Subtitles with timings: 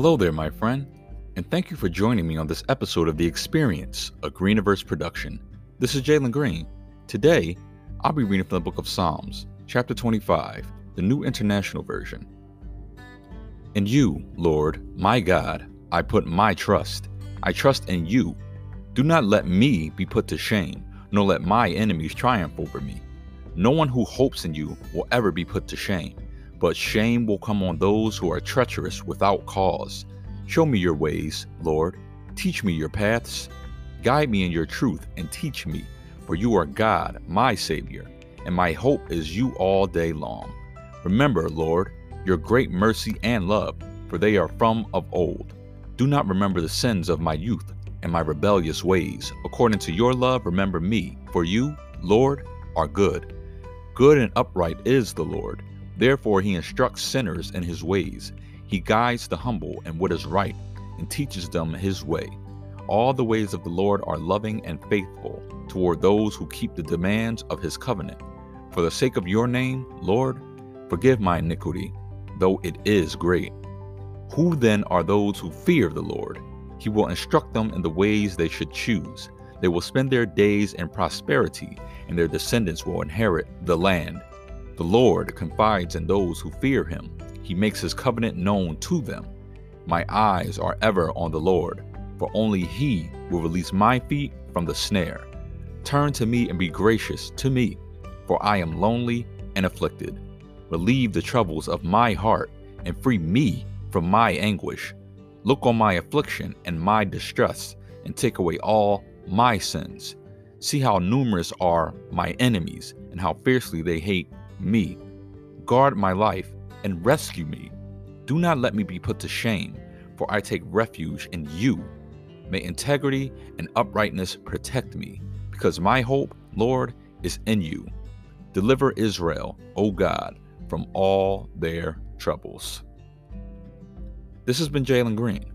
[0.00, 0.86] Hello there, my friend,
[1.36, 5.38] and thank you for joining me on this episode of The Experience, a Greeniverse production.
[5.78, 6.66] This is Jalen Green.
[7.06, 7.54] Today,
[8.00, 12.26] I'll be reading from the book of Psalms, chapter 25, the New International Version.
[13.74, 17.10] In you, Lord, my God, I put my trust.
[17.42, 18.34] I trust in you.
[18.94, 23.02] Do not let me be put to shame, nor let my enemies triumph over me.
[23.54, 26.16] No one who hopes in you will ever be put to shame
[26.60, 30.04] but shame will come on those who are treacherous without cause.
[30.46, 31.96] Show me your ways, Lord.
[32.36, 33.48] Teach me your paths.
[34.02, 35.84] Guide me in your truth and teach me,
[36.26, 38.06] for you are God, my Savior,
[38.44, 40.52] and my hope is you all day long.
[41.02, 41.92] Remember, Lord,
[42.26, 43.76] your great mercy and love,
[44.08, 45.54] for they are from of old.
[45.96, 49.32] Do not remember the sins of my youth and my rebellious ways.
[49.46, 52.46] According to your love, remember me, for you, Lord,
[52.76, 53.34] are good.
[53.94, 55.62] Good and upright is the Lord
[56.00, 58.32] Therefore, he instructs sinners in his ways.
[58.66, 60.56] He guides the humble in what is right
[60.98, 62.26] and teaches them his way.
[62.88, 66.82] All the ways of the Lord are loving and faithful toward those who keep the
[66.82, 68.18] demands of his covenant.
[68.72, 70.40] For the sake of your name, Lord,
[70.88, 71.92] forgive my iniquity,
[72.38, 73.52] though it is great.
[74.32, 76.38] Who then are those who fear the Lord?
[76.78, 79.28] He will instruct them in the ways they should choose.
[79.60, 81.76] They will spend their days in prosperity,
[82.08, 84.22] and their descendants will inherit the land.
[84.80, 87.10] The Lord confides in those who fear him.
[87.42, 89.26] He makes his covenant known to them.
[89.84, 91.84] My eyes are ever on the Lord,
[92.18, 95.26] for only he will release my feet from the snare.
[95.84, 97.76] Turn to me and be gracious to me,
[98.26, 100.18] for I am lonely and afflicted.
[100.70, 102.50] Relieve the troubles of my heart
[102.86, 104.94] and free me from my anguish.
[105.44, 110.16] Look on my affliction and my distress, and take away all my sins.
[110.58, 114.98] See how numerous are my enemies, and how fiercely they hate me.
[115.64, 116.52] Guard my life
[116.84, 117.70] and rescue me.
[118.24, 119.78] Do not let me be put to shame,
[120.16, 121.84] for I take refuge in you.
[122.48, 125.20] May integrity and uprightness protect me,
[125.50, 127.86] because my hope, Lord, is in you.
[128.52, 130.38] Deliver Israel, O God,
[130.68, 132.82] from all their troubles.
[134.44, 135.52] This has been Jalen Green,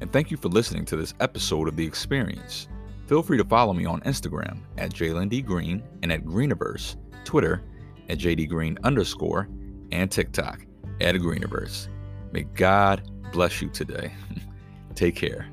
[0.00, 2.68] and thank you for listening to this episode of The Experience.
[3.06, 5.42] Feel free to follow me on Instagram at Jalen D.
[5.42, 7.62] Green and at Greeniverse, Twitter
[8.08, 9.48] at JD Green underscore
[9.92, 10.64] and TikTok
[11.00, 11.88] at Greeniverse.
[12.32, 13.02] May God
[13.32, 14.12] bless you today.
[14.94, 15.48] Take care.